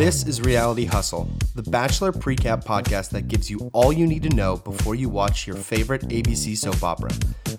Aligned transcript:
This 0.00 0.26
is 0.26 0.40
Reality 0.40 0.86
Hustle, 0.86 1.28
the 1.54 1.62
Bachelor 1.62 2.10
Precap 2.10 2.64
podcast 2.64 3.10
that 3.10 3.28
gives 3.28 3.50
you 3.50 3.68
all 3.74 3.92
you 3.92 4.06
need 4.06 4.22
to 4.22 4.30
know 4.30 4.56
before 4.56 4.94
you 4.94 5.10
watch 5.10 5.46
your 5.46 5.56
favorite 5.56 6.08
ABC 6.08 6.56
soap 6.56 6.82
opera. 6.82 7.10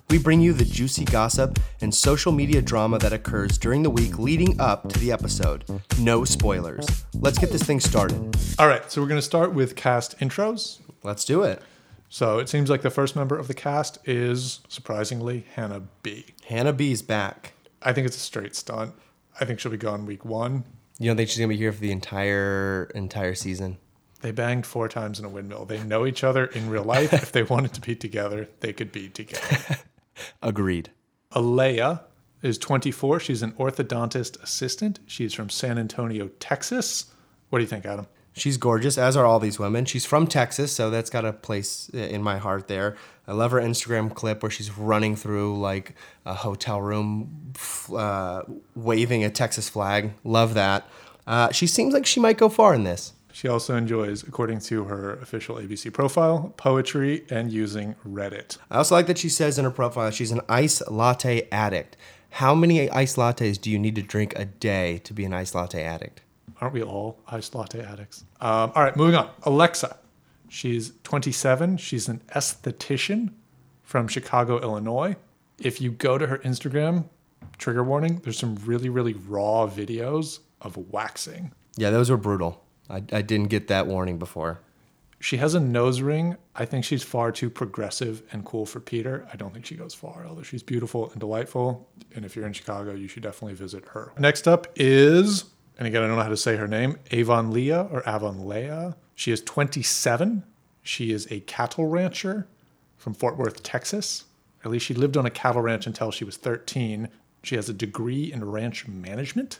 We 0.10 0.18
bring 0.18 0.42
you 0.42 0.52
the 0.52 0.66
juicy 0.66 1.06
gossip 1.06 1.60
and 1.82 1.94
social 1.94 2.32
media 2.32 2.60
drama 2.64 2.98
that 2.98 3.14
occurs 3.14 3.60
during 3.60 3.84
the 3.84 3.92
week 3.92 4.18
leading 4.18 4.60
up 4.60 4.90
to 4.90 4.98
the 4.98 5.12
episode. 5.12 5.66
No 6.00 6.26
spoilers. 6.26 7.06
Let's 7.14 7.38
get 7.38 7.52
this 7.52 7.62
thing 7.62 7.80
started. 7.80 8.36
All 8.58 8.68
right, 8.68 8.92
so 8.92 9.02
we're 9.02 9.08
going 9.08 9.20
to 9.20 9.22
start 9.22 9.54
with 9.54 9.76
cast 9.76 10.18
intros. 10.18 10.80
Let's 11.04 11.24
do 11.24 11.44
it. 11.44 11.62
So 12.10 12.40
it 12.40 12.50
seems 12.50 12.72
like 12.72 12.82
the 12.82 12.90
first 12.90 13.16
member 13.16 13.38
of 13.38 13.50
the 13.50 13.54
cast 13.54 14.00
is 14.04 14.62
surprisingly 14.68 15.46
Hannah 15.54 15.84
B. 16.02 16.26
Hannah 16.48 16.74
B's 16.74 17.04
back. 17.04 17.54
I 17.84 17.94
think 17.94 18.08
it's 18.08 18.18
a 18.18 18.20
straight 18.20 18.56
stunt. 18.56 18.96
I 19.40 19.46
think 19.46 19.60
she'll 19.60 19.72
be 19.72 19.78
gone 19.78 20.08
week 20.08 20.26
one. 20.26 20.64
You 21.02 21.10
don't 21.10 21.18
think 21.18 21.30
she's 21.30 21.40
gonna 21.40 21.48
be 21.48 21.58
here 21.58 21.74
for 21.74 21.82
the 21.82 21.92
entire 21.92 22.92
entire 22.94 23.34
season? 23.34 23.80
They 24.22 24.30
banged 24.30 24.68
four 24.68 24.88
times 24.88 25.18
in 25.18 25.26
a 25.26 25.30
windmill. 25.30 25.66
They 25.66 25.82
know 25.84 26.06
each 26.06 26.24
other 26.24 26.46
in 26.46 26.70
real 26.70 26.84
life. 26.84 27.12
if 27.12 27.32
they 27.32 27.42
wanted 27.42 27.74
to 27.74 27.82
be 27.82 27.96
together, 27.96 28.48
they 28.60 28.72
could 28.72 28.92
be 28.92 29.10
together. 29.10 29.80
Agreed. 30.44 30.92
Alea 31.32 32.04
is 32.44 32.60
24. 32.60 33.20
She's 33.20 33.42
an 33.42 33.54
orthodontist 33.54 34.40
assistant. 34.44 35.00
She's 35.08 35.34
from 35.34 35.50
San 35.50 35.80
Antonio, 35.80 36.28
Texas. 36.40 37.06
What 37.50 37.58
do 37.58 37.64
you 37.64 37.68
think, 37.68 37.88
Adam? 37.88 38.06
She's 38.34 38.58
gorgeous, 38.58 38.98
as 38.98 39.18
are 39.18 39.26
all 39.26 39.40
these 39.40 39.60
women. 39.60 39.86
She's 39.86 40.06
from 40.06 40.26
Texas, 40.26 40.72
so 40.72 40.90
that's 40.90 41.10
got 41.10 41.26
a 41.26 41.34
place 41.34 41.90
in 41.90 42.24
my 42.24 42.38
heart 42.38 42.68
there. 42.68 42.96
I 43.28 43.34
love 43.34 43.52
her 43.52 43.60
Instagram 43.60 44.14
clip 44.14 44.42
where 44.42 44.50
she's 44.50 44.78
running 44.78 45.16
through 45.16 45.60
like 45.60 45.96
a 46.26 46.34
hotel 46.34 46.82
room, 46.82 47.54
uh, 47.94 48.44
waving 48.76 49.24
a 49.24 49.30
Texas 49.30 49.68
flag. 49.68 50.14
Love 50.24 50.54
that. 50.54 50.88
Uh, 51.28 51.52
she 51.52 51.68
seems 51.68 51.94
like 51.94 52.06
she 52.06 52.20
might 52.20 52.38
go 52.38 52.50
far 52.50 52.74
in 52.74 52.84
this. 52.84 53.14
She 53.34 53.48
also 53.48 53.76
enjoys, 53.76 54.24
according 54.24 54.60
to 54.62 54.86
her 54.86 55.14
official 55.14 55.56
ABC 55.56 55.92
profile, 55.94 56.54
poetry 56.58 57.26
and 57.30 57.52
using 57.52 57.96
Reddit. 58.08 58.58
I 58.70 58.78
also 58.78 58.96
like 58.96 59.08
that 59.08 59.18
she 59.18 59.30
says 59.30 59.58
in 59.58 59.66
her 59.66 59.72
profile 59.72 60.12
she's 60.12 60.32
an 60.32 60.42
ice 60.50 60.82
latte 60.90 61.48
addict. 61.52 61.96
How 62.32 62.56
many 62.56 62.90
ice 62.90 63.16
lattes 63.16 63.60
do 63.60 63.70
you 63.70 63.80
need 63.80 63.96
to 63.96 64.02
drink 64.02 64.34
a 64.36 64.46
day 64.46 65.00
to 65.00 65.14
be 65.14 65.26
an 65.26 65.34
ice 65.34 65.54
latte 65.54 65.84
addict? 65.84 66.22
Aren't 66.62 66.76
we 66.76 66.84
all 66.84 67.20
iced 67.28 67.56
latte 67.56 67.84
addicts? 67.84 68.24
Um, 68.40 68.72
all 68.76 68.84
right, 68.84 68.96
moving 68.96 69.16
on. 69.16 69.30
Alexa. 69.44 69.98
She's 70.48 70.94
27. 71.04 71.78
She's 71.78 72.08
an 72.08 72.22
esthetician 72.36 73.32
from 73.84 74.08
Chicago, 74.08 74.62
Illinois. 74.62 75.16
If 75.58 75.82
you 75.82 75.92
go 75.92 76.18
to 76.18 76.28
her 76.28 76.38
Instagram, 76.40 77.06
trigger 77.58 77.84
warning, 77.84 78.20
there's 78.24 78.38
some 78.38 78.56
really, 78.66 78.90
really 78.90 79.14
raw 79.14 79.68
videos 79.68 80.40
of 80.62 80.78
waxing. 80.78 81.52
Yeah, 81.78 81.90
those 81.90 82.10
were 82.10 82.18
brutal. 82.18 82.64
I, 82.90 82.98
I 83.12 83.22
didn't 83.22 83.48
get 83.48 83.68
that 83.70 83.88
warning 83.88 84.20
before. 84.20 84.60
She 85.20 85.38
has 85.38 85.54
a 85.54 85.60
nose 85.60 86.02
ring. 86.02 86.36
I 86.56 86.66
think 86.66 86.84
she's 86.84 87.04
far 87.04 87.32
too 87.32 87.50
progressive 87.50 88.24
and 88.32 88.44
cool 88.44 88.66
for 88.66 88.80
Peter. 88.80 89.28
I 89.32 89.36
don't 89.36 89.54
think 89.54 89.66
she 89.66 89.76
goes 89.76 89.94
far, 89.94 90.26
although 90.28 90.42
she's 90.42 90.64
beautiful 90.64 91.12
and 91.12 91.20
delightful. 91.20 91.88
And 92.16 92.26
if 92.26 92.36
you're 92.36 92.48
in 92.48 92.54
Chicago, 92.54 92.94
you 92.94 93.08
should 93.08 93.24
definitely 93.24 93.54
visit 93.54 93.86
her. 93.90 94.12
Next 94.18 94.48
up 94.48 94.68
is 94.76 95.46
and 95.82 95.88
again, 95.88 96.04
I 96.04 96.08
don't 96.08 96.16
know 96.16 96.22
how 96.22 96.30
to 96.30 96.38
say 96.38 96.58
her 96.58 96.68
name, 96.68 97.00
Avon 97.10 97.50
Leah 97.50 97.88
or 97.92 98.08
Avon 98.08 98.48
Leah. 98.48 98.96
She 99.16 99.32
is 99.32 99.42
27. 99.42 100.44
She 100.84 101.12
is 101.12 101.28
a 101.32 101.40
cattle 101.40 101.88
rancher 101.88 102.48
from 102.98 103.16
Fort 103.16 103.36
Worth, 103.36 103.64
Texas. 103.64 104.26
At 104.64 104.70
least 104.70 104.86
she 104.86 104.94
lived 104.94 105.18
on 105.18 105.26
a 105.26 105.32
cattle 105.32 105.64
ranch 105.64 105.88
until 105.88 106.12
she 106.12 106.24
was 106.24 106.38
13. 106.38 107.10
She 107.42 107.56
has 107.56 107.68
a 107.68 107.74
degree 107.74 108.32
in 108.32 108.46
ranch 108.46 108.88
management. 108.88 109.60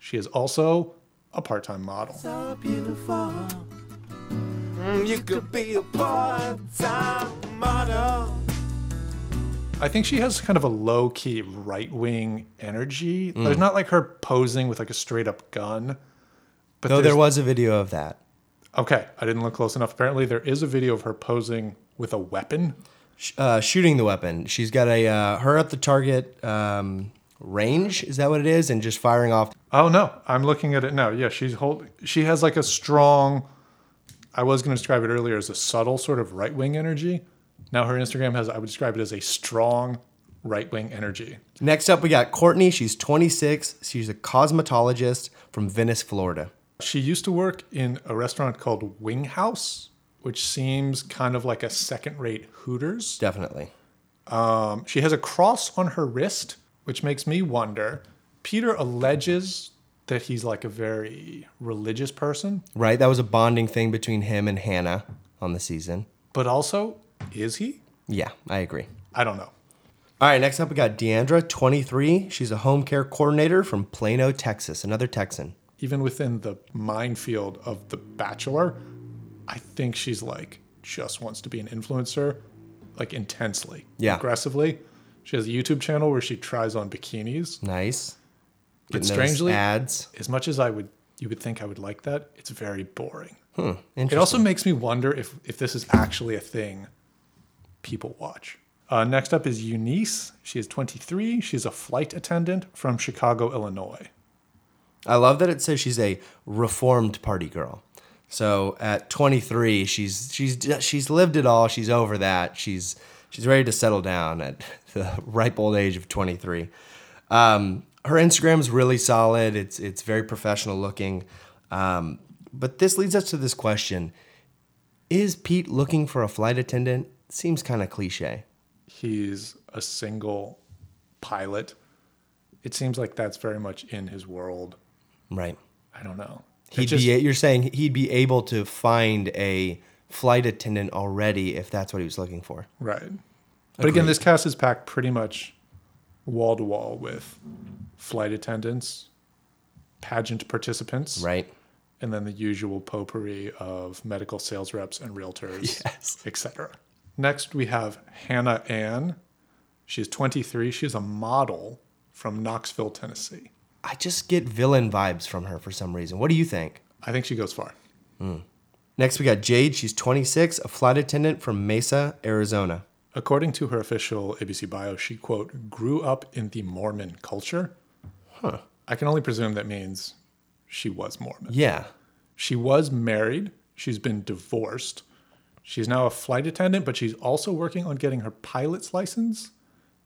She 0.00 0.16
is 0.16 0.26
also 0.26 0.96
a 1.32 1.40
part 1.40 1.62
time 1.62 1.82
model. 1.82 2.16
So 2.16 2.58
I 9.78 9.88
think 9.88 10.06
she 10.06 10.20
has 10.20 10.40
kind 10.40 10.56
of 10.56 10.64
a 10.64 10.68
low 10.68 11.10
key 11.10 11.42
right 11.42 11.92
wing 11.92 12.46
energy. 12.58 13.32
Mm. 13.32 13.44
There's 13.44 13.58
not 13.58 13.74
like 13.74 13.88
her 13.88 14.16
posing 14.22 14.68
with 14.68 14.78
like 14.78 14.88
a 14.88 14.94
straight 14.94 15.28
up 15.28 15.50
gun. 15.50 15.98
But 16.80 16.90
no, 16.90 17.02
there 17.02 17.16
was 17.16 17.36
a 17.36 17.42
video 17.42 17.78
of 17.78 17.90
that. 17.90 18.18
Okay, 18.78 19.06
I 19.20 19.26
didn't 19.26 19.42
look 19.42 19.52
close 19.52 19.76
enough. 19.76 19.92
Apparently, 19.92 20.24
there 20.24 20.40
is 20.40 20.62
a 20.62 20.66
video 20.66 20.94
of 20.94 21.02
her 21.02 21.12
posing 21.12 21.76
with 21.98 22.14
a 22.14 22.18
weapon, 22.18 22.74
uh, 23.36 23.60
shooting 23.60 23.98
the 23.98 24.04
weapon. 24.04 24.46
She's 24.46 24.70
got 24.70 24.88
a 24.88 25.08
uh, 25.08 25.38
her 25.38 25.58
at 25.58 25.68
the 25.68 25.76
target 25.76 26.42
um, 26.42 27.12
range. 27.38 28.02
Is 28.02 28.16
that 28.16 28.30
what 28.30 28.40
it 28.40 28.46
is? 28.46 28.70
And 28.70 28.80
just 28.80 28.98
firing 28.98 29.32
off. 29.32 29.52
Oh 29.72 29.88
no, 29.88 30.10
I'm 30.26 30.42
looking 30.42 30.74
at 30.74 30.84
it 30.84 30.94
now. 30.94 31.10
Yeah, 31.10 31.28
she's 31.28 31.54
hold. 31.54 31.86
She 32.02 32.24
has 32.24 32.42
like 32.42 32.56
a 32.56 32.62
strong. 32.62 33.46
I 34.34 34.42
was 34.42 34.62
going 34.62 34.74
to 34.74 34.80
describe 34.80 35.04
it 35.04 35.08
earlier 35.08 35.36
as 35.36 35.50
a 35.50 35.54
subtle 35.54 35.98
sort 35.98 36.18
of 36.18 36.32
right 36.32 36.54
wing 36.54 36.76
energy 36.78 37.22
now 37.72 37.84
her 37.84 37.94
Instagram 37.94 38.34
has, 38.34 38.48
I 38.48 38.58
would 38.58 38.66
describe 38.66 38.96
it 38.96 39.00
as 39.00 39.12
a 39.12 39.20
strong 39.20 39.98
right 40.42 40.70
wing 40.70 40.92
energy. 40.92 41.38
Next 41.60 41.88
up, 41.88 42.02
we 42.02 42.08
got 42.08 42.30
Courtney. 42.30 42.70
She's 42.70 42.96
26. 42.96 43.76
She's 43.82 44.08
a 44.08 44.14
cosmetologist 44.14 45.30
from 45.52 45.68
Venice, 45.68 46.02
Florida. 46.02 46.50
She 46.80 47.00
used 47.00 47.24
to 47.24 47.32
work 47.32 47.64
in 47.72 47.98
a 48.04 48.14
restaurant 48.14 48.58
called 48.58 49.00
Wing 49.00 49.24
House, 49.24 49.90
which 50.20 50.46
seems 50.46 51.02
kind 51.02 51.34
of 51.34 51.44
like 51.44 51.62
a 51.62 51.70
second 51.70 52.18
rate 52.18 52.46
Hooters. 52.52 53.18
Definitely. 53.18 53.70
Um, 54.26 54.84
she 54.86 55.00
has 55.00 55.12
a 55.12 55.18
cross 55.18 55.76
on 55.78 55.88
her 55.88 56.06
wrist, 56.06 56.56
which 56.84 57.02
makes 57.02 57.26
me 57.26 57.42
wonder. 57.42 58.02
Peter 58.42 58.74
alleges 58.74 59.70
that 60.06 60.22
he's 60.22 60.44
like 60.44 60.64
a 60.64 60.68
very 60.68 61.48
religious 61.60 62.12
person. 62.12 62.62
Right. 62.74 62.98
That 62.98 63.06
was 63.06 63.18
a 63.18 63.24
bonding 63.24 63.66
thing 63.66 63.90
between 63.90 64.22
him 64.22 64.46
and 64.46 64.58
Hannah 64.58 65.04
on 65.40 65.52
the 65.52 65.60
season. 65.60 66.06
But 66.32 66.46
also, 66.46 66.98
is 67.32 67.56
he? 67.56 67.80
Yeah, 68.08 68.30
I 68.48 68.58
agree. 68.58 68.86
I 69.14 69.24
don't 69.24 69.36
know. 69.36 69.50
All 70.18 70.28
right, 70.28 70.40
next 70.40 70.60
up 70.60 70.70
we 70.70 70.76
got 70.76 70.96
Deandra, 70.96 71.46
23. 71.46 72.30
She's 72.30 72.50
a 72.50 72.58
home 72.58 72.84
care 72.84 73.04
coordinator 73.04 73.62
from 73.62 73.84
Plano, 73.84 74.32
Texas, 74.32 74.82
another 74.82 75.06
Texan. 75.06 75.54
Even 75.80 76.02
within 76.02 76.40
the 76.40 76.56
minefield 76.72 77.58
of 77.66 77.90
The 77.90 77.98
Bachelor, 77.98 78.76
I 79.46 79.58
think 79.58 79.94
she's 79.94 80.22
like 80.22 80.60
just 80.82 81.20
wants 81.20 81.42
to 81.42 81.48
be 81.50 81.60
an 81.60 81.66
influencer, 81.66 82.36
like 82.98 83.12
intensely, 83.12 83.84
yeah, 83.98 84.16
aggressively. 84.16 84.78
She 85.24 85.36
has 85.36 85.46
a 85.46 85.50
YouTube 85.50 85.80
channel 85.80 86.10
where 86.10 86.20
she 86.20 86.36
tries 86.36 86.76
on 86.76 86.88
bikinis. 86.88 87.62
Nice. 87.62 88.16
But 88.90 89.04
strangely, 89.04 89.52
ads. 89.52 90.08
As 90.16 90.28
much 90.28 90.48
as 90.48 90.58
I 90.58 90.70
would, 90.70 90.88
you 91.18 91.28
would 91.28 91.40
think 91.40 91.60
I 91.60 91.66
would 91.66 91.80
like 91.80 92.02
that. 92.02 92.30
It's 92.36 92.50
very 92.50 92.84
boring. 92.84 93.36
Hmm, 93.54 93.72
it 93.96 94.14
also 94.14 94.38
makes 94.38 94.64
me 94.64 94.72
wonder 94.72 95.12
if 95.12 95.34
if 95.44 95.58
this 95.58 95.74
is 95.74 95.86
actually 95.90 96.36
a 96.36 96.40
thing 96.40 96.86
people 97.86 98.16
watch. 98.18 98.58
Uh, 98.90 99.04
next 99.04 99.32
up 99.32 99.46
is 99.46 99.64
Eunice. 99.64 100.32
She 100.42 100.58
is 100.58 100.66
23. 100.66 101.40
She's 101.40 101.64
a 101.64 101.70
flight 101.70 102.12
attendant 102.12 102.66
from 102.76 102.98
Chicago, 102.98 103.52
Illinois. 103.52 104.08
I 105.06 105.14
love 105.16 105.38
that 105.38 105.48
it 105.48 105.62
says 105.62 105.78
she's 105.78 105.98
a 106.00 106.18
reformed 106.44 107.22
party 107.22 107.48
girl. 107.48 107.84
So 108.28 108.76
at 108.80 109.08
23, 109.08 109.84
she's 109.84 110.30
she's 110.32 110.58
she's 110.80 111.08
lived 111.08 111.36
it 111.36 111.46
all. 111.46 111.68
She's 111.68 111.88
over 111.88 112.18
that. 112.18 112.56
She's 112.56 112.96
she's 113.30 113.46
ready 113.46 113.62
to 113.62 113.72
settle 113.72 114.02
down 114.02 114.40
at 114.40 114.64
the 114.94 115.12
ripe 115.24 115.60
old 115.60 115.76
age 115.76 115.96
of 115.96 116.08
23. 116.08 116.68
Um, 117.30 117.84
her 118.04 118.16
Instagram 118.16 118.58
is 118.58 118.68
really 118.68 118.98
solid. 118.98 119.54
It's 119.54 119.78
it's 119.78 120.02
very 120.02 120.24
professional 120.24 120.76
looking. 120.76 121.24
Um, 121.70 122.18
but 122.52 122.78
this 122.78 122.98
leads 122.98 123.14
us 123.14 123.30
to 123.30 123.36
this 123.36 123.54
question: 123.54 124.12
Is 125.08 125.36
Pete 125.36 125.68
looking 125.68 126.08
for 126.08 126.24
a 126.24 126.28
flight 126.28 126.58
attendant? 126.58 127.06
Seems 127.28 127.62
kind 127.62 127.82
of 127.82 127.90
cliche. 127.90 128.44
He's 128.86 129.56
a 129.72 129.80
single 129.80 130.58
pilot. 131.20 131.74
It 132.62 132.74
seems 132.74 132.98
like 132.98 133.14
that's 133.14 133.36
very 133.36 133.60
much 133.60 133.84
in 133.84 134.08
his 134.08 134.26
world. 134.26 134.76
Right. 135.30 135.58
I 135.94 136.02
don't 136.02 136.16
know. 136.16 136.42
He'd 136.70 136.86
just, 136.86 137.04
be 137.04 137.16
you're 137.18 137.34
saying 137.34 137.70
he'd 137.74 137.92
be 137.92 138.10
able 138.10 138.42
to 138.42 138.64
find 138.64 139.28
a 139.28 139.80
flight 140.08 140.46
attendant 140.46 140.92
already 140.92 141.56
if 141.56 141.70
that's 141.70 141.92
what 141.92 142.00
he 142.00 142.04
was 142.04 142.18
looking 142.18 142.42
for. 142.42 142.66
Right. 142.80 143.10
But 143.76 143.86
again, 143.86 144.06
this 144.06 144.18
cast 144.18 144.46
is 144.46 144.54
packed 144.54 144.86
pretty 144.86 145.10
much 145.10 145.54
wall 146.24 146.56
to 146.56 146.64
wall 146.64 146.98
with 146.98 147.38
flight 147.96 148.32
attendants, 148.32 149.08
pageant 150.00 150.48
participants. 150.48 151.20
Right. 151.20 151.52
And 152.00 152.12
then 152.12 152.24
the 152.24 152.32
usual 152.32 152.80
potpourri 152.80 153.52
of 153.58 154.04
medical 154.04 154.38
sales 154.38 154.74
reps 154.74 155.00
and 155.00 155.16
realtors, 155.16 155.82
yes. 155.84 156.22
etc. 156.26 156.70
Next, 157.16 157.54
we 157.54 157.66
have 157.66 157.98
Hannah 158.28 158.62
Ann. 158.68 159.16
She's 159.86 160.08
23. 160.08 160.70
She's 160.70 160.94
a 160.94 161.00
model 161.00 161.80
from 162.12 162.42
Knoxville, 162.42 162.90
Tennessee. 162.90 163.50
I 163.84 163.94
just 163.94 164.28
get 164.28 164.48
villain 164.48 164.90
vibes 164.90 165.26
from 165.26 165.44
her 165.44 165.58
for 165.58 165.70
some 165.70 165.94
reason. 165.94 166.18
What 166.18 166.28
do 166.28 166.34
you 166.34 166.44
think? 166.44 166.82
I 167.02 167.12
think 167.12 167.24
she 167.24 167.36
goes 167.36 167.52
far. 167.52 167.74
Mm. 168.20 168.42
Next, 168.98 169.18
we 169.18 169.24
got 169.24 169.42
Jade. 169.42 169.74
She's 169.74 169.92
26, 169.92 170.58
a 170.60 170.68
flight 170.68 170.98
attendant 170.98 171.40
from 171.40 171.66
Mesa, 171.66 172.16
Arizona. 172.24 172.84
According 173.14 173.52
to 173.52 173.68
her 173.68 173.78
official 173.78 174.36
ABC 174.40 174.68
bio, 174.68 174.96
she, 174.96 175.16
quote, 175.16 175.70
grew 175.70 176.02
up 176.02 176.26
in 176.36 176.48
the 176.50 176.62
Mormon 176.62 177.16
culture. 177.22 177.76
Huh. 178.30 178.58
I 178.88 178.94
can 178.96 179.08
only 179.08 179.20
presume 179.20 179.54
that 179.54 179.66
means 179.66 180.14
she 180.66 180.90
was 180.90 181.20
Mormon. 181.20 181.48
Yeah. 181.50 181.84
She 182.34 182.56
was 182.56 182.90
married. 182.90 183.52
She's 183.74 183.98
been 183.98 184.24
divorced. 184.24 185.02
She's 185.68 185.88
now 185.88 186.06
a 186.06 186.10
flight 186.10 186.46
attendant, 186.46 186.84
but 186.84 186.96
she's 186.96 187.12
also 187.14 187.50
working 187.50 187.86
on 187.86 187.96
getting 187.96 188.20
her 188.20 188.30
pilot's 188.30 188.94
license. 188.94 189.50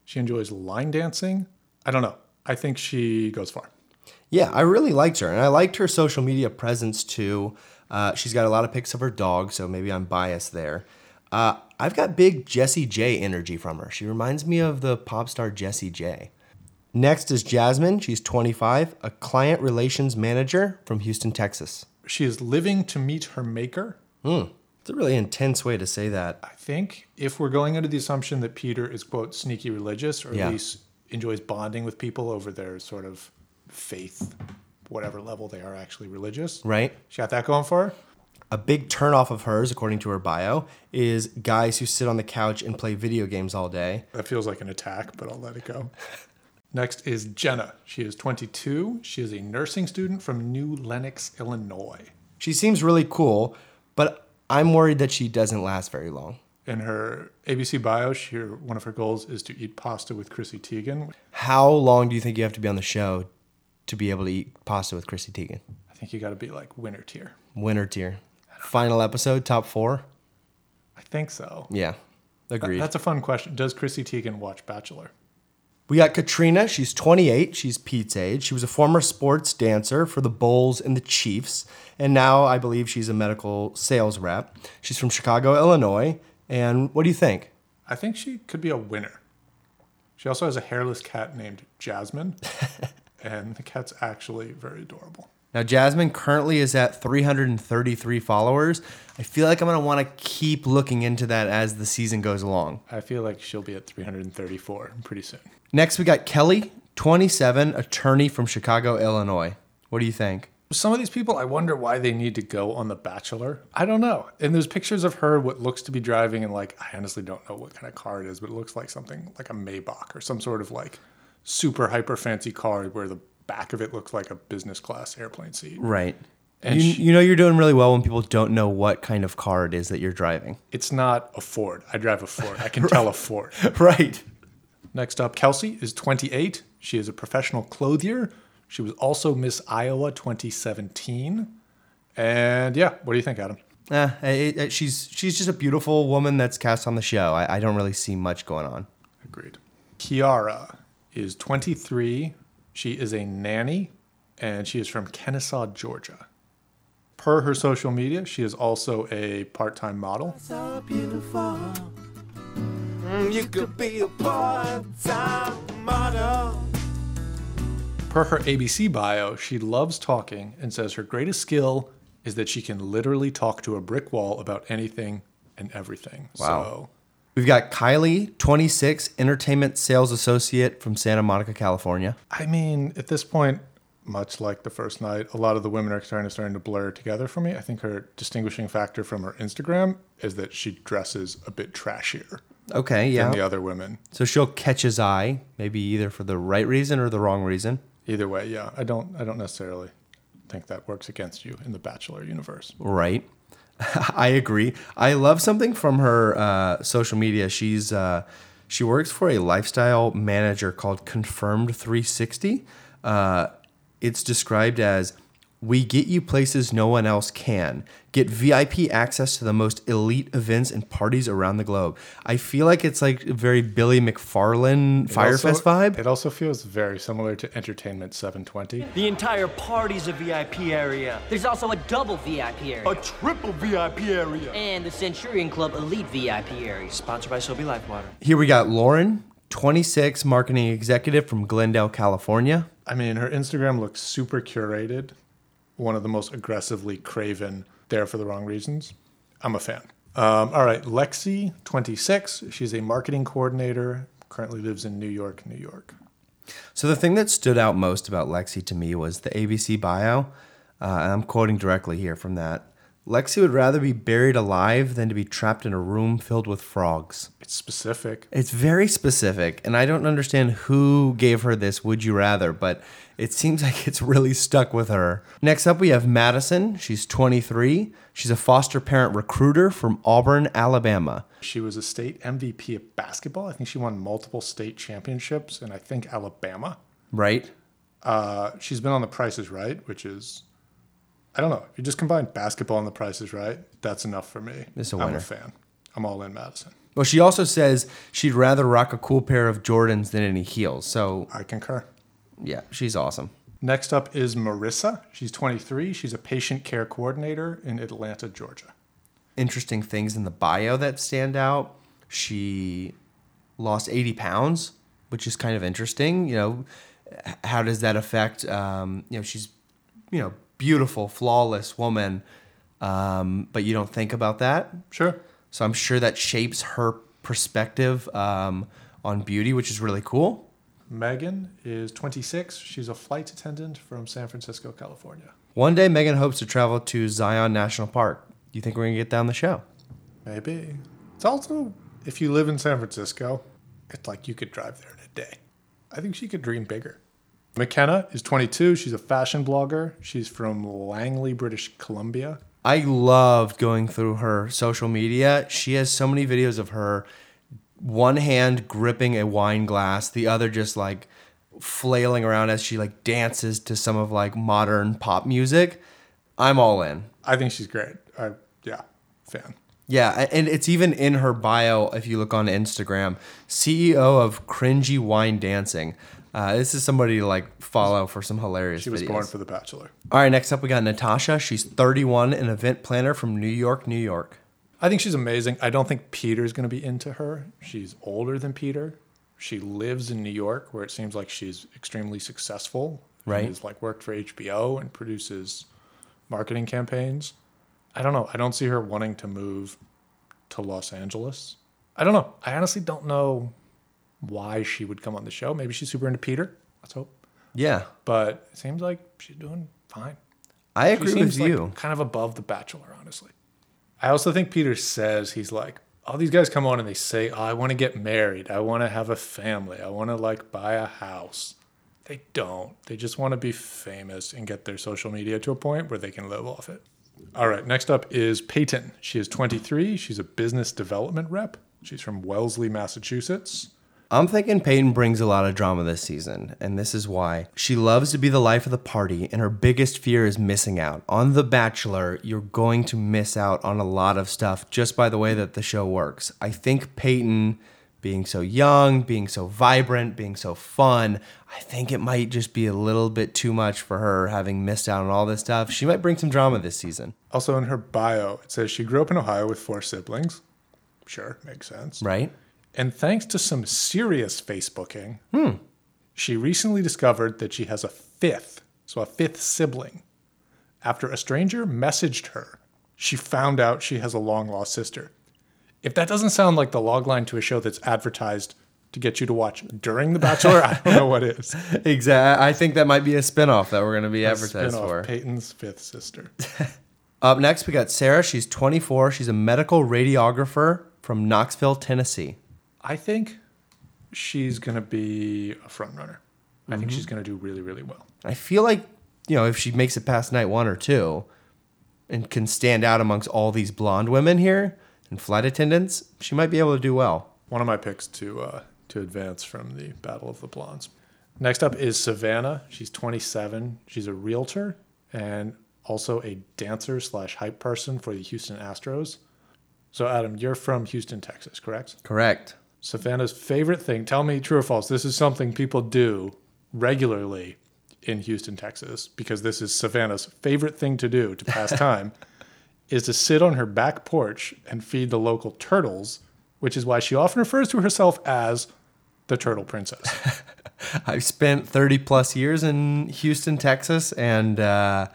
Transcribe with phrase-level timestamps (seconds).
[0.03, 1.45] She enjoys line dancing.
[1.85, 2.15] I don't know.
[2.47, 3.69] I think she goes far.
[4.31, 7.55] Yeah, I really liked her, and I liked her social media presence too.
[7.91, 10.83] Uh, she's got a lot of pics of her dog, so maybe I'm biased there.
[11.31, 13.91] Uh, I've got big Jessie J energy from her.
[13.91, 16.31] She reminds me of the pop star Jessie J.
[16.91, 17.99] Next is Jasmine.
[17.99, 21.85] She's 25, a client relations manager from Houston, Texas.
[22.07, 23.97] She is living to meet her maker.
[24.81, 26.39] It's a really intense way to say that.
[26.43, 30.33] I think if we're going under the assumption that Peter is, quote, sneaky religious, or
[30.33, 30.47] Yeah.
[30.47, 30.79] at least
[31.09, 33.29] enjoys bonding with people over their sort of
[33.67, 34.33] faith,
[34.89, 36.61] whatever level they are actually religious.
[36.65, 36.93] Right?
[37.09, 37.93] She got that going for her.
[38.53, 42.23] A big turnoff of hers, according to her bio, is guys who sit on the
[42.23, 44.05] couch and play video games all day.
[44.13, 45.89] That feels like an attack, but I'll let it go.
[46.73, 47.75] Next is Jenna.
[47.85, 48.99] She is 22.
[49.03, 52.01] She is a nursing student from New Lenox, Illinois.
[52.39, 53.55] She seems really cool,
[53.95, 56.39] but I'm worried that she doesn't last very long.
[56.67, 60.59] In her ABC bio, she, one of her goals is to eat pasta with Chrissy
[60.59, 61.13] Teigen.
[61.31, 63.25] How long do you think you have to be on the show
[63.87, 65.61] to be able to eat pasta with Chrissy Teigen?
[65.89, 67.31] I think you got to be like winner tier.
[67.55, 68.17] Winner tier.
[68.59, 70.03] Final episode, top four?
[70.97, 71.67] I think so.
[71.71, 71.93] Yeah,
[72.49, 72.79] agreed.
[72.79, 73.55] That's a fun question.
[73.55, 75.11] Does Chrissy Teigen watch Bachelor?
[75.91, 76.69] We got Katrina.
[76.69, 77.53] She's 28.
[77.53, 78.43] She's Pete's age.
[78.43, 81.65] She was a former sports dancer for the Bulls and the Chiefs.
[81.99, 84.57] And now I believe she's a medical sales rep.
[84.79, 86.17] She's from Chicago, Illinois.
[86.47, 87.51] And what do you think?
[87.89, 89.19] I think she could be a winner.
[90.15, 92.37] She also has a hairless cat named Jasmine,
[93.21, 95.29] and the cat's actually very adorable.
[95.53, 98.81] Now, Jasmine currently is at 333 followers.
[99.19, 102.21] I feel like I'm going to want to keep looking into that as the season
[102.21, 102.79] goes along.
[102.89, 105.41] I feel like she'll be at 334 pretty soon.
[105.73, 109.55] Next, we got Kelly, 27, attorney from Chicago, Illinois.
[109.89, 110.49] What do you think?
[110.71, 113.61] Some of these people, I wonder why they need to go on The Bachelor.
[113.73, 114.29] I don't know.
[114.39, 117.47] And there's pictures of her, what looks to be driving, and like, I honestly don't
[117.49, 120.15] know what kind of car it is, but it looks like something like a Maybach
[120.15, 120.97] or some sort of like
[121.43, 123.19] super hyper fancy car where the
[123.51, 125.77] back of it looks like a business class airplane seat.
[125.79, 126.15] Right.
[126.63, 129.23] And you, she- you know you're doing really well when people don't know what kind
[129.25, 130.57] of car it is that you're driving.
[130.71, 131.83] It's not a Ford.
[131.91, 132.57] I drive a Ford.
[132.59, 133.53] I can tell a Ford.
[133.79, 134.23] right.
[134.93, 136.63] Next up, Kelsey is 28.
[136.79, 138.31] She is a professional clothier.
[138.67, 141.47] She was also Miss Iowa 2017.
[142.17, 143.57] And yeah, what do you think, Adam?
[143.89, 147.33] Uh, it, it- she's she's just a beautiful woman that's cast on the show.
[147.33, 148.87] I, I don't really see much going on.
[149.25, 149.57] Agreed.
[149.99, 150.77] Kiara
[151.13, 152.33] is 23.
[152.73, 153.91] She is a nanny
[154.37, 156.27] and she is from Kennesaw, Georgia.
[157.17, 160.35] Per her social media, she is also a part time model.
[160.39, 161.59] so beautiful.
[163.05, 165.53] Mm, You could be a part-time
[165.83, 166.59] model.
[168.09, 171.89] Per her ABC bio, she loves talking and says her greatest skill
[172.25, 175.21] is that she can literally talk to a brick wall about anything
[175.57, 176.29] and everything.
[176.39, 176.45] Wow.
[176.47, 176.89] So
[177.35, 182.17] We've got Kylie, 26, entertainment sales associate from Santa Monica, California.
[182.29, 183.61] I mean, at this point,
[184.03, 186.59] much like the first night, a lot of the women are kind of starting to
[186.59, 187.51] blur together for me.
[187.55, 192.39] I think her distinguishing factor from her Instagram is that she dresses a bit trashier
[192.73, 193.23] Okay, yeah.
[193.25, 193.97] than the other women.
[194.11, 197.79] So she'll catch his eye, maybe either for the right reason or the wrong reason.
[198.07, 199.89] Either way, yeah, I don't, I don't necessarily
[200.49, 202.73] think that works against you in the Bachelor universe.
[202.77, 203.25] Right.
[204.15, 204.73] I agree.
[204.95, 207.49] I love something from her uh, social media.
[207.49, 208.23] She's uh,
[208.67, 212.65] she works for a lifestyle manager called Confirmed 360.
[213.03, 213.47] Uh,
[213.99, 215.13] it's described as
[215.63, 217.85] we get you places no one else can.
[218.11, 221.97] Get VIP access to the most elite events and parties around the globe.
[222.25, 225.99] I feel like it's like a very Billy McFarland It Fyre Fest vibe.
[225.99, 228.85] It also feels very similar to Entertainment 720.
[228.95, 231.21] The entire party's a VIP area.
[231.29, 232.89] There's also a double VIP area.
[232.89, 234.51] A triple VIP area.
[234.53, 236.91] and the Centurion Club Elite VIP area.
[236.91, 238.07] Sponsored by Sobe Life Water.
[238.19, 242.67] Here we got Lauren, 26, marketing executive from Glendale, California.
[242.87, 245.11] I mean, her Instagram looks super curated,
[245.81, 248.93] one of the most aggressively craven, there for the wrong reasons.
[249.41, 249.81] I'm a fan.
[250.15, 252.45] Um, all right, Lexi, 26.
[252.51, 255.95] She's a marketing coordinator, currently lives in New York, New York.
[256.73, 260.27] So the thing that stood out most about Lexi to me was the ABC bio,
[260.79, 262.70] uh, and I'm quoting directly here from that.
[263.07, 266.61] Lexi would rather be buried alive than to be trapped in a room filled with
[266.61, 267.31] frogs.
[267.41, 268.27] It's specific.
[268.31, 272.83] It's very specific, and I don't understand who gave her this would you rather, but
[273.17, 275.23] it seems like it's really stuck with her.
[275.41, 276.77] Next up, we have Madison.
[276.77, 277.91] She's 23.
[278.13, 281.25] She's a foster parent recruiter from Auburn, Alabama.
[281.41, 283.47] She was a state MVP at basketball.
[283.47, 286.77] I think she won multiple state championships in, I think, Alabama.
[287.11, 287.49] Right?
[288.03, 290.43] Uh, she's been on The Price is Right, which is
[291.35, 291.63] I don't know.
[291.71, 294.65] If you just combine basketball and the Price is Right, that's enough for me.
[294.75, 295.17] It's a I'm winner.
[295.17, 295.53] a fan.
[295.95, 296.73] I'm all in Madison.
[296.95, 300.85] Well, she also says she'd rather rock a cool pair of Jordans than any heels.
[300.85, 301.85] So, I concur.
[302.43, 303.29] yeah, she's awesome.
[303.61, 305.03] Next up is Marissa.
[305.13, 305.93] She's 23.
[305.93, 308.73] She's a patient care coordinator in Atlanta, Georgia.
[309.37, 311.75] Interesting things in the bio that stand out.
[312.09, 312.93] She
[313.57, 314.71] lost 80 pounds,
[315.09, 316.27] which is kind of interesting.
[316.27, 316.65] You know,
[317.45, 319.47] how does that affect, um, you know, she's,
[320.11, 322.21] you know, beautiful, flawless woman,
[322.81, 324.69] um, but you don't think about that.
[324.91, 325.19] Sure.
[325.49, 326.91] So I'm sure that shapes her
[327.23, 328.67] perspective um,
[329.03, 330.51] on beauty, which is really cool.
[330.87, 332.57] Megan is 26.
[332.57, 335.31] She's a flight attendant from San Francisco, California.
[335.55, 338.27] One day, Megan hopes to travel to Zion National Park.
[338.51, 339.63] Do you think we're gonna get down the show?
[340.27, 340.75] Maybe.
[341.15, 341.73] It's also,
[342.05, 343.41] if you live in San Francisco,
[343.89, 345.39] it's like you could drive there in a day.
[345.91, 346.99] I think she could dream bigger.
[347.57, 348.75] McKenna is 22.
[348.75, 349.93] She's a fashion blogger.
[350.01, 352.39] She's from Langley, British Columbia.
[352.63, 355.47] I loved going through her social media.
[355.49, 357.05] She has so many videos of her
[357.75, 361.07] one hand gripping a wine glass, the other just like
[361.59, 365.81] flailing around as she like dances to some of like modern pop music.
[366.37, 367.05] I'm all in.
[367.23, 367.95] I think she's great.
[368.17, 368.31] I,
[368.63, 368.81] yeah,
[369.29, 369.55] fan.
[369.87, 373.17] Yeah, and it's even in her bio if you look on Instagram.
[373.49, 375.95] CEO of Cringy Wine Dancing.
[376.33, 379.07] Uh, this is somebody to like follow for some hilarious She was videos.
[379.07, 379.91] born for The Bachelor.
[380.11, 381.39] All right, next up we got Natasha.
[381.39, 384.37] She's 31, an event planner from New York, New York.
[384.81, 385.57] I think she's amazing.
[385.61, 387.47] I don't think Peter's going to be into her.
[387.61, 388.97] She's older than Peter.
[389.37, 393.01] She lives in New York, where it seems like she's extremely successful.
[393.25, 393.45] Right.
[393.47, 395.65] She's like worked for HBO and produces
[396.29, 397.33] marketing campaigns.
[397.93, 398.29] I don't know.
[398.33, 399.77] I don't see her wanting to move
[400.51, 401.57] to Los Angeles.
[401.95, 402.33] I don't know.
[402.45, 403.53] I honestly don't know
[404.21, 405.53] why she would come on the show.
[405.53, 406.57] Maybe she's super into Peter.
[406.81, 407.13] Let's hope.
[407.53, 410.15] Yeah, But it seems like she's doing fine.
[410.73, 411.71] I She agree seems with like you.
[411.75, 413.31] kind of above the Bachelor, honestly.
[414.01, 417.29] I also think Peter says he's like, all these guys come on and they say,
[417.29, 418.49] oh, I want to get married.
[418.49, 419.79] I want to have a family.
[419.81, 421.55] I want to like buy a house.
[422.05, 422.81] They don't.
[422.85, 425.99] They just want to be famous and get their social media to a point where
[425.99, 426.81] they can live off it.
[427.35, 428.93] All right, next up is Peyton.
[429.01, 429.95] She is 23.
[429.97, 431.57] She's a business development rep.
[431.83, 433.69] She's from Wellesley, Massachusetts.
[434.13, 437.47] I'm thinking Peyton brings a lot of drama this season, and this is why.
[437.55, 440.81] She loves to be the life of the party, and her biggest fear is missing
[440.81, 441.03] out.
[441.07, 445.07] On The Bachelor, you're going to miss out on a lot of stuff just by
[445.07, 446.29] the way that the show works.
[446.41, 447.57] I think Peyton,
[448.01, 451.21] being so young, being so vibrant, being so fun,
[451.55, 454.89] I think it might just be a little bit too much for her having missed
[454.89, 455.71] out on all this stuff.
[455.71, 459.01] She might bring some drama this season, Also, in her bio, it says she grew
[459.01, 460.41] up in Ohio with four siblings.
[461.05, 462.01] Sure, makes sense.
[462.01, 462.33] right?
[462.73, 465.51] And thanks to some serious Facebooking, Hmm.
[466.13, 470.03] she recently discovered that she has a fifth, so a fifth sibling.
[470.83, 472.59] After a stranger messaged her,
[472.95, 475.11] she found out she has a long lost sister.
[475.83, 478.55] If that doesn't sound like the logline to a show that's advertised
[478.93, 481.55] to get you to watch during The Bachelor, I don't know what is.
[481.85, 482.45] Exactly.
[482.45, 485.03] I think that might be a spinoff that we're going to be advertised Spin-off, for.
[485.03, 486.31] Peyton's fifth sister.
[487.21, 488.23] Up next, we got Sarah.
[488.23, 489.11] She's 24.
[489.11, 492.37] She's a medical radiographer from Knoxville, Tennessee.
[492.83, 493.37] I think
[494.13, 496.19] she's going to be a front runner.
[496.67, 496.79] I Mm-hmm.
[496.81, 498.05] think she's going to do really, really well.
[498.23, 498.81] I feel like,
[499.27, 501.25] you know, if she makes it past night one or two
[502.09, 504.77] and can stand out amongst all these blonde women here
[505.09, 507.29] and flight attendants, she might be able to do well.
[507.49, 510.89] One of my picks to uh, to advance from the Battle of the Blondes.
[511.39, 512.61] Next up is Savannah.
[512.69, 513.79] She's 27.
[513.87, 514.77] She's a realtor
[515.11, 519.17] and also a dancer slash hype person for the Houston Astros.
[519.91, 522.03] So Adam, you're from Houston, Texas, correct?
[522.03, 522.55] Correct.
[522.81, 524.05] Savannah's favorite thing.
[524.05, 524.87] Tell me true or false.
[524.87, 526.35] This is something people do
[526.73, 527.57] regularly
[528.01, 532.11] in Houston, Texas, because this is Savannah's favorite thing to do to pass time,
[532.89, 536.19] is to sit on her back porch and feed the local turtles,
[536.59, 538.67] which is why she often refers to herself as
[539.27, 540.41] the Turtle Princess.
[541.05, 545.07] I've spent 30 plus years in Houston, Texas, and uh,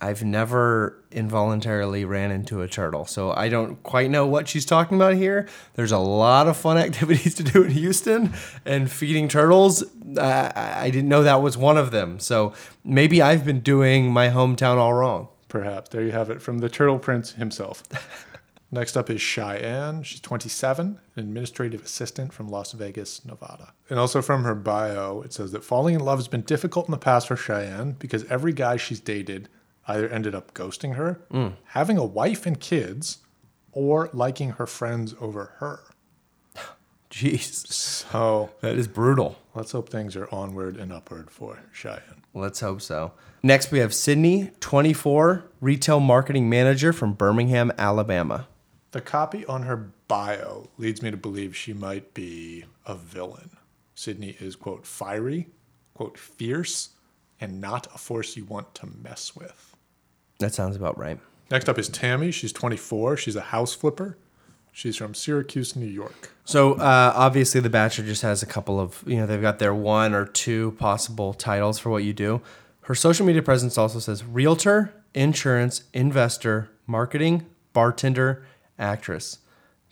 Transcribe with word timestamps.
I've 0.00 0.24
never 0.24 1.02
involuntarily 1.10 2.04
ran 2.04 2.30
into 2.30 2.62
a 2.62 2.68
turtle. 2.68 3.04
So 3.04 3.32
I 3.32 3.48
don't 3.48 3.82
quite 3.82 4.10
know 4.10 4.26
what 4.26 4.48
she's 4.48 4.64
talking 4.64 4.96
about 4.96 5.14
here. 5.14 5.48
There's 5.74 5.92
a 5.92 5.98
lot 5.98 6.48
of 6.48 6.56
fun 6.56 6.78
activities 6.86 7.34
to 7.36 7.42
do 7.42 7.62
in 7.64 7.70
Houston, 7.70 8.32
and 8.64 8.90
feeding 8.90 9.28
turtles, 9.28 9.82
uh, 10.16 10.52
I 10.54 10.70
I 10.90 10.90
didn't 10.90 11.08
know 11.08 11.22
that 11.22 11.42
was 11.42 11.56
one 11.56 11.76
of 11.76 11.90
them. 11.90 12.18
So 12.18 12.52
maybe 12.84 13.20
I've 13.22 13.44
been 13.44 13.60
doing 13.60 14.12
my 14.12 14.28
hometown 14.28 14.76
all 14.76 14.94
wrong. 14.94 15.28
Perhaps. 15.48 15.90
There 15.90 16.02
you 16.02 16.12
have 16.12 16.30
it 16.30 16.40
from 16.40 16.58
the 16.58 16.68
Turtle 16.68 16.98
Prince 16.98 17.32
himself. 17.32 17.82
Next 18.72 18.96
up 18.96 19.10
is 19.10 19.20
Cheyenne. 19.20 20.04
She's 20.04 20.20
27, 20.20 21.00
an 21.16 21.20
administrative 21.20 21.84
assistant 21.84 22.32
from 22.32 22.48
Las 22.48 22.70
Vegas, 22.70 23.24
Nevada. 23.24 23.72
And 23.88 23.98
also 23.98 24.22
from 24.22 24.44
her 24.44 24.54
bio, 24.54 25.22
it 25.22 25.32
says 25.32 25.50
that 25.52 25.64
falling 25.64 25.96
in 25.96 26.00
love 26.00 26.20
has 26.20 26.28
been 26.28 26.42
difficult 26.42 26.86
in 26.86 26.92
the 26.92 26.98
past 26.98 27.26
for 27.26 27.36
Cheyenne 27.36 27.96
because 27.98 28.24
every 28.26 28.52
guy 28.52 28.76
she's 28.76 29.00
dated 29.00 29.48
either 29.88 30.08
ended 30.08 30.34
up 30.34 30.54
ghosting 30.54 30.94
her, 30.94 31.20
mm. 31.32 31.54
having 31.66 31.98
a 31.98 32.04
wife 32.04 32.46
and 32.46 32.60
kids, 32.60 33.18
or 33.72 34.10
liking 34.12 34.50
her 34.52 34.66
friends 34.66 35.14
over 35.20 35.52
her. 35.58 35.80
Jeez, 37.10 37.66
So 37.66 38.50
that 38.60 38.76
is 38.76 38.88
brutal. 38.88 39.38
let's 39.54 39.72
hope 39.72 39.88
things 39.88 40.16
are 40.16 40.28
onward 40.32 40.76
and 40.76 40.92
upward 40.92 41.30
for 41.30 41.60
Cheyenne. 41.72 42.22
Let's 42.34 42.60
hope 42.60 42.80
so. 42.80 43.12
Next, 43.42 43.72
we 43.72 43.78
have 43.78 43.94
Sydney, 43.94 44.50
24, 44.60 45.44
retail 45.60 45.98
marketing 45.98 46.48
manager 46.48 46.92
from 46.92 47.14
Birmingham, 47.14 47.72
Alabama. 47.78 48.46
The 48.92 49.00
copy 49.00 49.46
on 49.46 49.62
her 49.62 49.92
bio 50.08 50.68
leads 50.78 51.00
me 51.02 51.10
to 51.10 51.16
believe 51.16 51.56
she 51.56 51.72
might 51.72 52.12
be 52.12 52.64
a 52.86 52.94
villain. 52.94 53.50
Sydney 53.94 54.36
is, 54.40 54.56
quote, 54.56 54.86
fiery, 54.86 55.48
quote, 55.94 56.18
fierce, 56.18 56.90
and 57.40 57.60
not 57.60 57.86
a 57.94 57.98
force 57.98 58.36
you 58.36 58.44
want 58.44 58.74
to 58.76 58.86
mess 58.86 59.34
with. 59.34 59.69
That 60.40 60.54
sounds 60.54 60.76
about 60.76 60.98
right. 60.98 61.18
Next 61.50 61.68
up 61.68 61.78
is 61.78 61.88
Tammy. 61.88 62.30
She's 62.30 62.52
24. 62.52 63.16
She's 63.16 63.36
a 63.36 63.40
house 63.40 63.74
flipper. 63.74 64.18
She's 64.72 64.96
from 64.96 65.14
Syracuse, 65.14 65.74
New 65.74 65.86
York. 65.86 66.30
So 66.44 66.74
uh, 66.74 67.12
obviously, 67.14 67.60
The 67.60 67.70
Bachelor 67.70 68.06
just 68.06 68.22
has 68.22 68.42
a 68.42 68.46
couple 68.46 68.80
of, 68.80 69.02
you 69.06 69.16
know, 69.16 69.26
they've 69.26 69.40
got 69.40 69.58
their 69.58 69.74
one 69.74 70.14
or 70.14 70.24
two 70.26 70.72
possible 70.72 71.34
titles 71.34 71.78
for 71.78 71.90
what 71.90 72.04
you 72.04 72.12
do. 72.12 72.40
Her 72.82 72.94
social 72.94 73.26
media 73.26 73.42
presence 73.42 73.76
also 73.76 73.98
says 73.98 74.24
realtor, 74.24 74.92
insurance, 75.14 75.84
investor, 75.92 76.70
marketing, 76.86 77.46
bartender, 77.72 78.44
actress. 78.78 79.38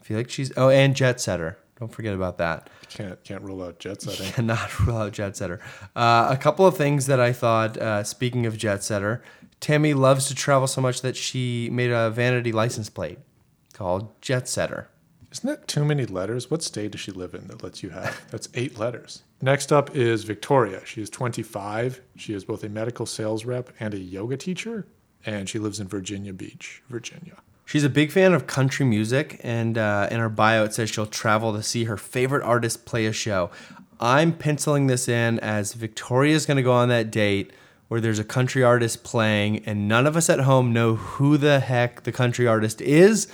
I 0.00 0.04
feel 0.04 0.16
like 0.16 0.30
she's, 0.30 0.52
oh, 0.56 0.70
and 0.70 0.96
jet 0.96 1.20
setter. 1.20 1.58
Don't 1.78 1.92
forget 1.92 2.14
about 2.14 2.38
that. 2.38 2.70
Can't 2.88 3.23
can't 3.23 3.42
rule 3.42 3.62
out 3.62 3.78
jet 3.78 4.02
setting. 4.02 4.32
Cannot 4.32 4.80
rule 4.80 4.97
out 4.97 5.12
jet 5.12 5.37
setter. 5.37 5.61
Uh, 5.94 6.28
a 6.30 6.37
couple 6.37 6.66
of 6.66 6.76
things 6.76 7.06
that 7.06 7.20
I 7.20 7.32
thought, 7.32 7.76
uh, 7.76 8.02
speaking 8.02 8.47
of 8.47 8.56
jet 8.56 8.82
setter, 8.82 9.23
Tammy 9.61 9.94
loves 9.94 10.26
to 10.28 10.35
travel 10.35 10.66
so 10.66 10.80
much 10.80 11.02
that 11.02 11.16
she 11.16 11.68
made 11.70 11.90
a 11.90 12.11
vanity 12.11 12.52
license 12.52 12.90
plate 12.90 13.18
called 13.73 14.20
Jet 14.20 14.49
Setter. 14.49 14.88
Isn't 15.30 15.49
that 15.49 15.68
too 15.68 15.85
many 15.85 16.06
letters? 16.06 16.50
What 16.50 16.62
state 16.62 16.92
does 16.92 17.00
she 17.00 17.12
live 17.12 17.35
in 17.35 17.49
that 17.49 17.62
lets 17.62 17.82
you 17.82 17.90
have? 17.90 18.25
That's 18.30 18.49
eight 18.54 18.78
letters. 18.78 19.23
Next 19.42 19.73
up 19.73 19.94
is 19.94 20.25
Victoria. 20.25 20.85
She 20.85 21.02
is 21.02 21.11
25. 21.11 22.00
She 22.16 22.32
is 22.35 22.44
both 22.44 22.64
a 22.64 22.68
medical 22.68 23.06
sales 23.06 23.44
rep 23.44 23.70
and 23.78 23.94
a 23.94 23.99
yoga 23.99 24.37
teacher, 24.37 24.87
and 25.26 25.49
she 25.49 25.58
lives 25.58 25.80
in 25.80 25.87
Virginia 25.87 26.32
Beach, 26.32 26.82
Virginia. 26.88 27.37
She's 27.68 27.84
a 27.84 27.90
big 27.90 28.10
fan 28.10 28.32
of 28.32 28.46
country 28.46 28.87
music, 28.87 29.42
and 29.42 29.76
uh, 29.76 30.08
in 30.10 30.20
her 30.20 30.30
bio 30.30 30.64
it 30.64 30.72
says 30.72 30.88
she'll 30.88 31.04
travel 31.04 31.52
to 31.52 31.62
see 31.62 31.84
her 31.84 31.98
favorite 31.98 32.42
artist 32.42 32.87
play 32.87 33.04
a 33.04 33.12
show. 33.12 33.50
I'm 34.00 34.32
penciling 34.32 34.87
this 34.87 35.06
in 35.06 35.38
as 35.40 35.75
Victoria's 35.75 36.46
going 36.46 36.56
to 36.56 36.62
go 36.62 36.72
on 36.72 36.88
that 36.88 37.10
date 37.10 37.52
where 37.88 38.00
there's 38.00 38.18
a 38.18 38.25
country 38.25 38.64
artist 38.64 39.04
playing, 39.04 39.66
and 39.66 39.87
none 39.87 40.06
of 40.06 40.16
us 40.16 40.30
at 40.30 40.40
home 40.40 40.72
know 40.72 40.94
who 40.94 41.37
the 41.37 41.60
heck 41.60 42.04
the 42.04 42.10
country 42.10 42.46
artist 42.46 42.80
is, 42.80 43.28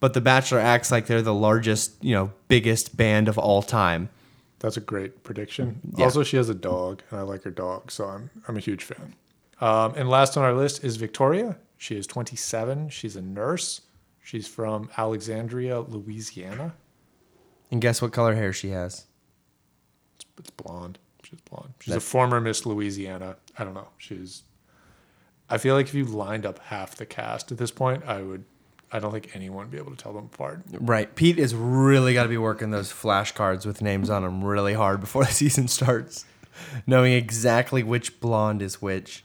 but 0.00 0.12
The 0.12 0.20
Bachelor 0.20 0.58
acts 0.58 0.90
like 0.90 1.06
they're 1.06 1.22
the 1.22 1.32
largest, 1.32 1.94
you 2.04 2.14
know, 2.14 2.30
biggest 2.48 2.94
band 2.94 3.26
of 3.26 3.38
all 3.38 3.62
time. 3.62 4.10
That's 4.58 4.76
a 4.76 4.82
great 4.82 5.22
prediction. 5.22 5.80
Yeah. 5.96 6.04
Also, 6.04 6.22
she 6.22 6.36
has 6.36 6.50
a 6.50 6.54
dog, 6.54 7.02
and 7.10 7.20
I 7.20 7.22
like 7.22 7.42
her 7.44 7.50
dog, 7.50 7.90
so 7.90 8.04
I'm 8.04 8.28
I'm 8.46 8.58
a 8.58 8.60
huge 8.60 8.84
fan. 8.84 9.14
Um, 9.62 9.94
and 9.96 10.10
last 10.10 10.36
on 10.36 10.44
our 10.44 10.52
list 10.52 10.84
is 10.84 10.96
Victoria. 10.96 11.56
She 11.78 11.96
is 11.96 12.06
27. 12.06 12.90
She's 12.90 13.16
a 13.16 13.22
nurse. 13.22 13.82
She's 14.20 14.46
from 14.46 14.90
Alexandria, 14.98 15.80
Louisiana. 15.80 16.74
And 17.70 17.80
guess 17.80 18.02
what 18.02 18.12
color 18.12 18.34
hair 18.34 18.52
she 18.52 18.70
has? 18.70 19.06
It's, 20.16 20.26
it's 20.38 20.50
blonde. 20.50 20.98
She's 21.22 21.40
blonde. 21.40 21.74
She's 21.80 21.94
a 21.94 22.00
former 22.00 22.40
Miss 22.40 22.66
Louisiana. 22.66 23.36
I 23.58 23.64
don't 23.64 23.74
know. 23.74 23.88
She's. 23.96 24.42
I 25.48 25.56
feel 25.56 25.74
like 25.74 25.86
if 25.86 25.94
you 25.94 26.04
lined 26.04 26.44
up 26.44 26.58
half 26.58 26.96
the 26.96 27.06
cast 27.06 27.52
at 27.52 27.58
this 27.58 27.70
point, 27.70 28.02
I 28.06 28.22
would. 28.22 28.44
I 28.90 28.98
don't 28.98 29.12
think 29.12 29.30
anyone 29.34 29.64
would 29.64 29.70
be 29.70 29.76
able 29.76 29.90
to 29.90 29.96
tell 29.96 30.14
them 30.14 30.30
apart. 30.32 30.62
Right. 30.72 31.14
Pete 31.14 31.38
is 31.38 31.54
really 31.54 32.14
got 32.14 32.22
to 32.22 32.28
be 32.30 32.38
working 32.38 32.70
those 32.70 32.90
flashcards 32.90 33.66
with 33.66 33.82
names 33.82 34.08
on 34.08 34.22
them 34.22 34.42
really 34.42 34.72
hard 34.72 35.00
before 35.00 35.24
the 35.26 35.32
season 35.32 35.68
starts, 35.68 36.24
knowing 36.86 37.12
exactly 37.12 37.82
which 37.82 38.18
blonde 38.20 38.62
is 38.62 38.80
which. 38.80 39.24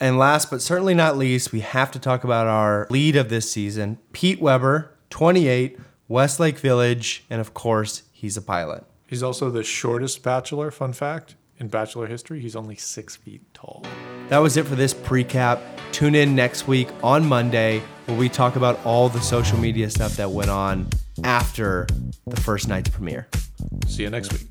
And 0.00 0.18
last 0.18 0.50
but 0.50 0.62
certainly 0.62 0.94
not 0.94 1.18
least, 1.18 1.52
we 1.52 1.60
have 1.60 1.90
to 1.90 1.98
talk 1.98 2.24
about 2.24 2.46
our 2.46 2.86
lead 2.88 3.16
of 3.16 3.28
this 3.28 3.52
season, 3.52 3.98
Pete 4.12 4.40
Weber, 4.40 4.96
28, 5.10 5.78
Westlake 6.08 6.58
Village, 6.58 7.24
and 7.28 7.38
of 7.38 7.52
course, 7.52 8.04
he's 8.10 8.36
a 8.38 8.42
pilot. 8.42 8.84
He's 9.06 9.22
also 9.22 9.50
the 9.50 9.62
shortest 9.62 10.22
bachelor. 10.22 10.70
Fun 10.70 10.94
fact 10.94 11.34
in 11.58 11.68
bachelor 11.68 12.06
history, 12.06 12.40
he's 12.40 12.56
only 12.56 12.76
six 12.76 13.14
feet 13.14 13.42
tall. 13.52 13.84
That 14.28 14.38
was 14.38 14.56
it 14.56 14.66
for 14.66 14.74
this 14.74 14.94
pre-cap. 14.94 15.60
Tune 15.92 16.14
in 16.14 16.34
next 16.34 16.66
week 16.66 16.88
on 17.02 17.26
Monday 17.26 17.82
where 18.06 18.16
we 18.16 18.30
talk 18.30 18.56
about 18.56 18.80
all 18.86 19.10
the 19.10 19.20
social 19.20 19.58
media 19.58 19.90
stuff 19.90 20.16
that 20.16 20.30
went 20.30 20.48
on 20.48 20.88
after 21.24 21.86
the 22.26 22.40
first 22.40 22.68
night's 22.68 22.88
premiere. 22.88 23.28
See 23.86 24.04
you 24.04 24.10
next 24.10 24.32
week. 24.32 24.48